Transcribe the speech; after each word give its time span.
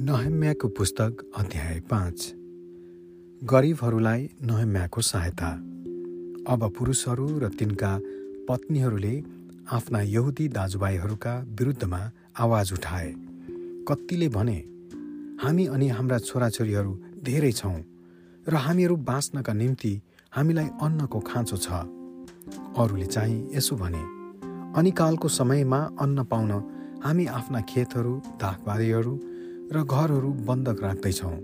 नहम्याको 0.00 0.68
पुस्तक 0.68 1.32
अध्याय 1.36 1.80
पाँच। 1.80 2.34
गरिबहरूलाई 3.42 4.28
नहम्याको 4.42 5.00
सहायता। 5.00 5.50
अब 6.48 6.74
पुरुषहरू 6.78 7.38
र 7.38 7.48
तिनका 7.48 7.98
पत्नीहरूले 8.48 9.22
आफ्ना 9.72 10.00
यहुदी 10.00 10.48
दाजुभाइहरूका 10.48 11.34
विरुद्धमा 11.48 12.10
आवाज 12.38 12.72
उठाए। 12.72 13.14
कतिले 13.88 14.28
भने 14.28 14.58
हामी 15.42 15.66
अनि 15.66 15.88
हाम्रा 15.88 16.18
छोराछोरीहरू 16.18 16.92
धेरै 17.22 17.52
छौँ 17.52 17.82
र 18.48 18.54
हामीहरू 18.54 18.96
बाँच्नका 18.96 19.52
निम्ति 19.52 20.02
हामीलाई 20.32 20.68
अन्नको 20.82 21.20
खाँचो 21.20 21.56
छ। 21.56 21.66
अरूले 22.78 23.06
चाहिँ 23.06 23.50
यसो 23.54 23.76
भने 23.76 24.02
अनिकालको 24.78 25.28
समयमा 25.28 25.80
अन्न 26.00 26.24
पाउन 26.24 26.52
हामी 27.04 27.26
आफ्ना 27.26 27.60
खेतहरू 27.60 28.22
दाखबारीहरू 28.38 29.37
र 29.68 29.84
घरहरू 29.84 30.30
बन्धक 30.48 30.78
राख्दैछौँ। 30.82 31.36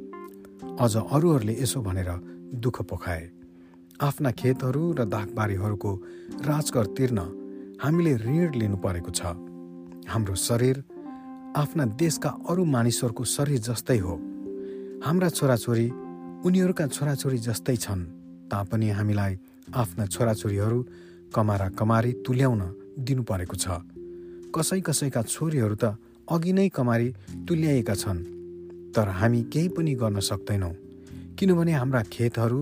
अझ 0.80 0.96
अरूहरूले 0.96 1.54
यसो 1.60 1.80
भनेर 1.82 2.10
दुःख 2.56 2.76
पोखाए। 2.82 3.24
आफ्ना 4.00 4.30
खेतहरू 4.30 4.82
र 4.92 5.04
दाखबारीहरूको 5.04 5.90
राजकर 6.48 6.86
तिर्न 6.96 7.18
हामीले 7.82 8.14
ऋण 8.16 8.54
लिनु 8.56 8.76
परेको 8.76 9.10
छ। 9.10 9.22
हाम्रो 10.08 10.34
शरीर 10.34 10.76
आफ्ना 11.56 11.84
देशका 12.00 12.30
अरू 12.48 12.64
मानिसहरूको 12.64 13.24
शरीर 13.24 13.60
जस्तै 13.60 13.98
हो। 13.98 14.14
हाम्रा 15.04 15.28
छोराछोरी 15.28 15.86
उनीहरूका 16.48 16.86
छोराछोरी 16.86 17.38
जस्तै 17.38 17.76
छन् 17.76 18.02
तापनि 18.48 18.88
हामीलाई 18.90 19.32
आफ्ना 19.74 20.04
छोराछोरीहरू 20.06 20.78
कमारा 21.34 21.68
कमारी 21.68 22.12
तुल्याउन 22.24 22.62
दिनु 23.04 23.22
परेको 23.22 23.56
छ। 23.56 23.66
कसै 24.48 24.80
कसैका 24.80 25.22
छोरीहरू 25.22 25.76
त 25.76 25.84
अघि 26.30 26.52
नै 26.52 26.68
कमारी 26.68 27.08
तुल्याएका 27.48 27.94
छन्। 27.94 28.20
तर 28.96 29.08
हामी 29.08 29.42
केही 29.42 29.68
पनि 29.68 29.94
गर्न 29.94 30.20
सक्दैनौँ 30.20 30.74
किनभने 31.38 31.72
हाम्रा 31.72 32.02
खेतहरू 32.02 32.60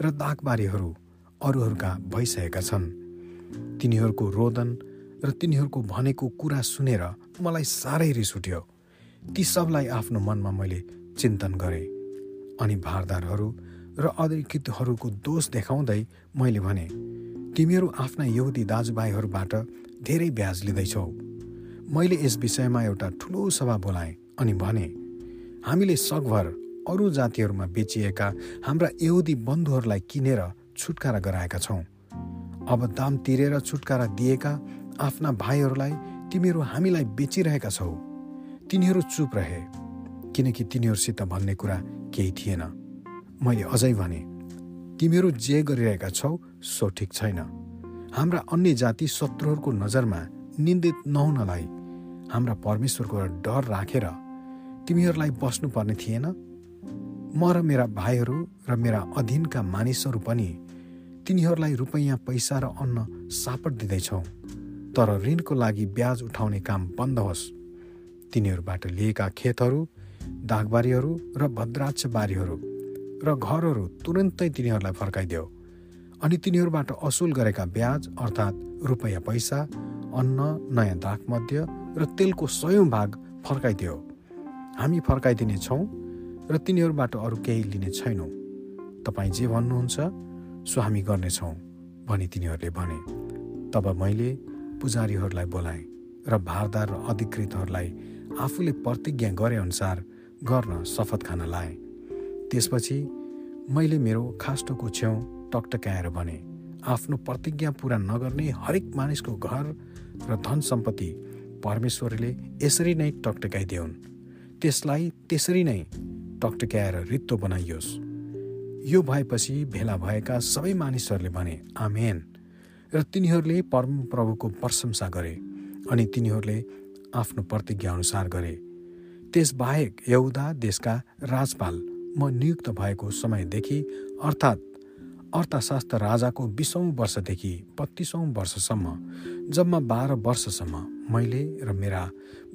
र 0.00 0.10
दागबारीहरू 0.10 0.90
अरूहरूका 1.40 1.90
भइसकेका 2.14 2.60
छन्। 2.60 2.84
तिनीहरूको 3.80 4.24
रोदन 4.30 4.68
र 5.24 5.30
तिनीहरूको 5.30 5.80
भनेको 5.82 6.28
कुरा 6.40 6.60
सुनेर 6.60 7.02
मलाई 7.40 7.64
साह्रै 7.64 8.10
रिस 8.12 8.36
उठ्यो। 8.36 8.60
ती 9.36 9.44
सबलाई 9.44 9.86
आफ्नो 9.86 10.20
मनमा 10.20 10.50
मैले 10.50 10.80
चिन्तन 11.18 11.54
गरेँ। 11.54 11.86
अनि 12.60 12.76
भारदारहरू 12.76 13.48
र 13.98 14.06
अधिकृतहरूको 14.18 15.08
दोष 15.10 15.48
देखाउँदै 15.50 16.00
मैले 16.36 16.60
भने 16.60 16.86
तिमीहरू 17.56 17.88
आफ्ना 17.98 18.24
यहुदी 18.24 18.64
दाजुभाइहरूबाट 18.64 19.52
धेरै 20.02 20.30
ब्याज 20.30 20.64
लिँदैछौ। 20.64 21.27
मैले 21.88 22.16
यस 22.20 22.36
विषयमा 22.38 22.82
एउटा 22.82 23.08
ठुलो 23.20 23.48
सभा 23.50 23.76
बोलाएँ 23.76 24.14
अनि 24.38 24.52
भने 24.54 24.84
हामीले 25.66 25.94
सकभर 25.96 26.46
अरू 26.88 27.08
जातिहरूमा 27.10 27.66
बेचिएका 27.66 28.26
हाम्रा 28.66 28.88
यहुदी 29.02 29.34
बन्धुहरूलाई 29.34 30.00
किनेर 30.00 30.40
छुटकारा 30.76 31.18
गराएका 31.18 31.58
छौँ। 31.58 31.80
अब 32.68 32.86
दाम 32.92 33.16
तिरेर 33.16 33.58
छुटकारा 33.60 34.06
दिएका 34.06 34.52
आफ्ना 35.00 35.32
भाइहरूलाई 35.32 35.92
तिमीहरू 36.32 36.60
हामीलाई 36.60 37.04
बेचिरहेका 37.16 37.70
छौ। 37.70 37.90
तिनीहरू 38.70 39.00
चुप 39.08 39.30
रहे 39.34 39.60
किनकि 40.36 40.64
तिनीहरूसित 40.64 41.22
भन्ने 41.22 41.54
कुरा 41.54 41.76
केही 42.14 42.32
थिएन। 42.32 42.62
मैले 43.42 43.62
अझै 43.64 43.92
भने 43.94 44.20
तिमीहरू 45.00 45.30
जे 45.30 45.62
गरिरहेका 45.62 46.08
छौ 46.10 46.36
सो 46.62 46.88
ठिक 46.88 47.12
छैन। 47.12 47.38
हाम्रा 48.14 48.44
अन्य 48.52 48.74
जाति 48.74 49.06
शत्रुहरूको 49.08 49.72
नजरमा 49.72 50.20
निन्दित 50.60 50.94
नहुनलाई 51.06 51.66
हाम्रा 52.32 52.54
परमेश्वरको 52.64 53.16
डर 53.44 53.64
राखेर 53.64 54.02
रा, 54.02 54.12
तिमीहरूलाई 54.86 55.30
बस्नुपर्ने 55.42 55.94
थिएन। 55.94 56.26
म 57.36 57.52
र 57.52 57.60
मेरा 57.62 57.86
भाइहरू 57.92 58.36
र 58.68 58.76
मेरा 58.76 59.00
अधीनका 59.16 59.60
मानिसहरू 59.64 60.18
पनि 60.18 60.48
तिनीहरूलाई 61.26 61.74
रुपैयाँ 61.74 62.16
पैसा 62.26 62.58
र 62.58 62.64
अन्न 62.80 63.28
सापट 63.32 63.72
दिँदैछौ। 63.80 64.20
तर 64.96 65.08
ऋणको 65.24 65.54
लागि 65.54 65.84
ब्याज 65.86 66.22
उठाउने 66.22 66.60
काम 66.60 66.86
बन्द 66.98 67.18
होस्। 67.18 67.42
तिनीहरूबाट 68.32 68.86
लिएका 68.86 69.28
खेतहरू 69.28 69.80
दागबारीहरू 70.44 71.12
र 71.36 71.48
भद्राक्ष 71.48 72.06
बारीहरू 72.06 72.56
र 73.24 73.34
घरहरू 73.36 73.84
तुरन्तै 74.04 74.48
तिनीहरूलाई 74.48 74.92
फर्काइदेऊ। 74.92 75.44
अनि 76.22 76.36
तिनीहरूबाट 76.36 76.88
असुल 77.02 77.32
गरेका 77.32 77.64
ब्याज 77.76 78.08
अर्थात् 78.18 78.56
रुपैयाँ 78.84 79.22
पैसा 79.22 79.58
अन्न 80.18 80.68
नयाँ 80.74 80.98
दागमध्य 80.98 81.66
र 81.98 82.04
तेलको 82.18 82.46
सयौँ 82.50 82.88
भाग 82.90 83.10
फर्काइदियो। 83.46 83.94
हामी 84.78 84.98
फर्काइदिने 85.06 85.56
छौँ 85.56 85.82
र 86.50 86.56
तिनीहरूबाट 86.58 87.16
अरू 87.16 87.36
केही 87.46 87.62
लिने 87.62 87.90
छैनौँ। 87.94 88.30
तपाईँ 89.06 89.30
जे 89.30 89.46
भन्नुहुन्छ 89.46 89.96
सो 90.66 90.80
हामी 90.80 91.02
गर्नेछौँ 91.02 91.54
भनी 92.08 92.26
तिनीहरूले 92.26 92.70
भने। 92.78 92.98
तब 93.70 93.86
मैले 93.94 94.30
पुजारीहरूलाई 94.82 95.46
बोलाएँ 95.54 95.84
र 96.26 96.38
भारदार 96.50 96.88
र 96.90 96.94
अधिकृतहरूलाई 97.10 97.88
आफूले 98.40 98.72
प्रतिज्ञा 98.82 99.30
गरे 99.38 99.56
अनुसार 99.56 99.96
गर्न 100.42 100.82
शपथ 100.84 101.22
खान 101.22 101.46
लाएँ। 101.46 101.74
त्यसपछि 102.50 102.98
मैले 103.70 103.98
मेरो 103.98 104.22
खास्टोको 104.40 104.88
छेउ 104.88 105.14
टकटकाएर 105.54 106.08
भने 106.10 106.36
आफ्नो 106.86 107.16
प्रतिज्ञा 107.22 107.70
पुरा 107.70 107.98
नगर्ने 107.98 108.50
हरेक 108.66 108.92
मानिसको 108.96 109.32
घर 109.36 109.64
र 110.28 110.36
धन 110.46 110.60
सम्पत्ति 110.60 111.10
परमेश्वरले 111.64 112.30
यसरी 112.62 112.94
नै 112.94 113.10
टकटकाइदेऊन् 113.24 113.92
त्यसलाई 114.62 115.10
त्यसरी 115.28 115.64
नै 115.64 115.80
टकटकाएर 116.42 116.94
रित्तो 117.10 117.36
बनाइयोस्। 117.36 117.88
यो 118.90 119.02
भएपछि 119.02 119.54
भेला 119.74 119.96
भएका 119.96 120.38
सबै 120.38 120.74
मानिसहरूले 120.74 121.30
भने 121.30 121.54
आमेन। 121.76 122.18
र 122.92 123.02
तिनीहरूले 123.02 123.60
परमप्रभुको 123.72 124.48
प्रशंसा 124.60 125.08
गरे 125.08 125.34
अनि 125.90 126.04
तिनीहरूले 126.14 126.58
आफ्नो 127.14 127.42
प्रतिज्ञा 127.42 127.92
अनुसार 127.92 128.28
गरे 128.28 128.54
त्यसबाहेक 129.34 130.00
यहुदा 130.08 130.52
देशका 130.64 130.94
राजपाल 131.22 131.74
म 132.18 132.28
नियुक्त 132.32 132.70
भएको 132.70 133.10
समयदेखि 133.10 133.78
अर्थात् 134.24 134.67
अर्थशास्त्र 135.34 135.96
राजाको 135.98 136.46
बिसौँ 136.48 136.84
वर्षदेखि 136.96 137.52
बत्तिसौँ 137.78 138.26
वर्षसम्म 138.34 138.92
जम्मा 139.52 139.78
बाह्र 139.80 140.12
वर्षसम्म 140.26 140.86
मैले 141.12 141.42
र 141.62 141.72
मेरा 141.72 142.00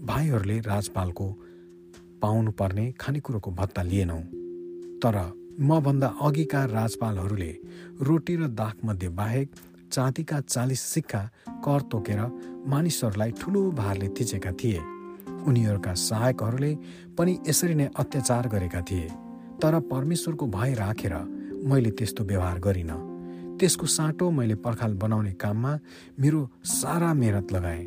भाइहरूले 0.01 0.59
राजपालको 0.59 1.27
पाउनुपर्ने 2.21 2.85
खानेकुरोको 2.99 3.51
भत्ता 3.51 3.81
लिएनौँ। 3.81 4.21
तर 4.99 5.17
मभन्दा 5.61 6.07
अघिका 6.21 6.63
राजपालहरूले 6.65 7.51
रोटी 8.01 8.35
र 8.35 8.47
दागमध्ये 8.57 9.09
बाहेक 9.09 9.49
चाँदीका 9.91 10.39
चालिस 10.41 10.81
सिक्का 10.81 11.21
कर 11.65 11.81
तोकेर 11.91 12.21
मानिसहरूलाई 12.67 13.31
ठुलो 13.31 13.61
भारले 13.71 14.07
थिचेका 14.09 14.51
थिए। 14.51 14.79
उनीहरूका 15.47 15.93
सहायकहरूले 15.93 16.73
पनि 17.17 17.37
यसरी 17.47 17.75
नै 17.75 17.87
अत्याचार 17.95 18.47
गरेका 18.47 18.81
थिए। 18.81 19.07
तर 19.61 19.79
परमेश्वरको 19.91 20.47
भय 20.47 20.73
राखेर 20.73 21.15
मैले 21.63 21.91
त्यस्तो 21.91 22.23
व्यवहार 22.23 22.59
गरिनँ। 22.59 22.99
त्यसको 23.59 23.85
साटो 23.87 24.29
मैले 24.31 24.55
पर्खाल 24.55 24.93
बनाउने 24.93 25.31
काममा 25.33 25.79
मेरो 26.19 26.49
सारा 26.65 27.13
मेहनत 27.13 27.51
लगाएँ। 27.51 27.85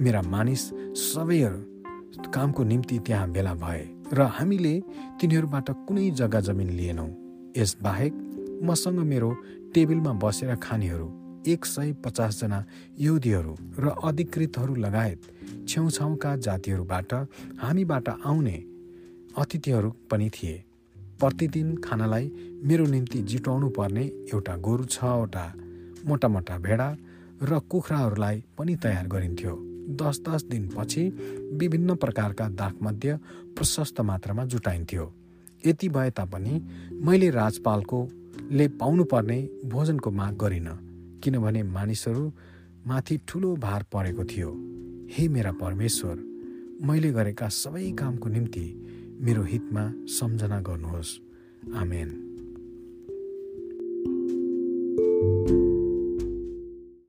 मेरा 0.00 0.22
मानिस 0.22 0.62
सबैहरू 0.94 2.30
कामको 2.30 2.64
निम्ति 2.64 2.98
त्यहाँ 2.98 3.30
भेला 3.32 3.54
भए 3.54 3.82
र 4.12 4.22
हामीले 4.38 4.74
तिनीहरूबाट 5.20 5.70
कुनै 5.86 6.10
जग्गा 6.10 6.40
जमिन 6.40 6.70
लिएनौँ। 6.70 7.10
यसबाहेक 7.56 8.12
मसँग 8.62 8.98
मेरो 9.02 9.30
टेबलमा 9.74 10.12
बसेर 10.22 10.54
खानेहरू 10.56 11.08
एक 11.46 11.64
सय 11.64 11.92
पचासजना 12.04 12.64
युदीहरू 12.98 13.54
र 13.78 13.94
अधिकृतहरू 14.04 14.74
लगायत 14.74 15.20
छेउछाउका 15.68 16.36
जातिहरूबाट 16.36 17.12
हामीबाट 17.60 18.08
आउने 18.08 18.56
अतिथिहरू 19.38 19.90
पनि 20.10 20.30
थिए। 20.30 20.65
प्रतिदिन 21.20 21.76
खानालाई 21.76 22.30
मेरो 22.64 22.84
निम्ति 22.86 23.18
जिटाउनु 23.30 23.68
पर्ने 23.70 24.04
एउटा 24.34 24.56
गोरु 24.56 24.84
छवटा 24.84 25.46
मोटा 26.06 26.28
मोटा 26.28 26.58
भेडा 26.58 26.88
र 27.42 27.58
कुखुराहरूलाई 27.70 28.42
पनि 28.58 28.74
तयार 28.76 29.06
गरिन्थ्यो। 29.08 29.54
दस 30.00 30.20
दस 30.28 30.42
दिनपछि 30.50 31.02
विभिन्न 31.60 31.94
प्रकारका 31.94 32.48
दागमध्ये 32.60 33.14
प्रशस्त 33.56 34.00
मात्रामा 34.00 34.44
जुटाइन्थ्यो। 34.44 35.04
यति 35.66 35.88
भए 35.88 36.10
तापनि 36.10 36.54
मैले 37.06 37.30
राजपालकोले 37.30 38.68
पाउनुपर्ने 38.80 39.38
भोजनको 39.66 40.10
माग 40.10 40.34
गरिनँ 40.36 40.78
किनभने 41.24 41.62
मानिसहरू 41.62 42.24
माथि 42.86 43.16
ठुलो 43.28 43.54
भार 43.56 43.84
परेको 43.92 44.24
थियो। 44.24 44.50
हे 45.12 45.28
मेरा 45.28 45.52
परमेश्वर 45.60 46.16
मैले 46.86 47.10
गरेका 47.12 47.48
सबै 47.48 47.90
कामको 47.98 48.28
निम्ति 48.28 48.66
मेरो 49.20 49.42
हितमा 49.42 49.92
सम्झना 50.06 50.60
गर्नुहोस्। 50.60 51.20
आमेन। 51.74 52.22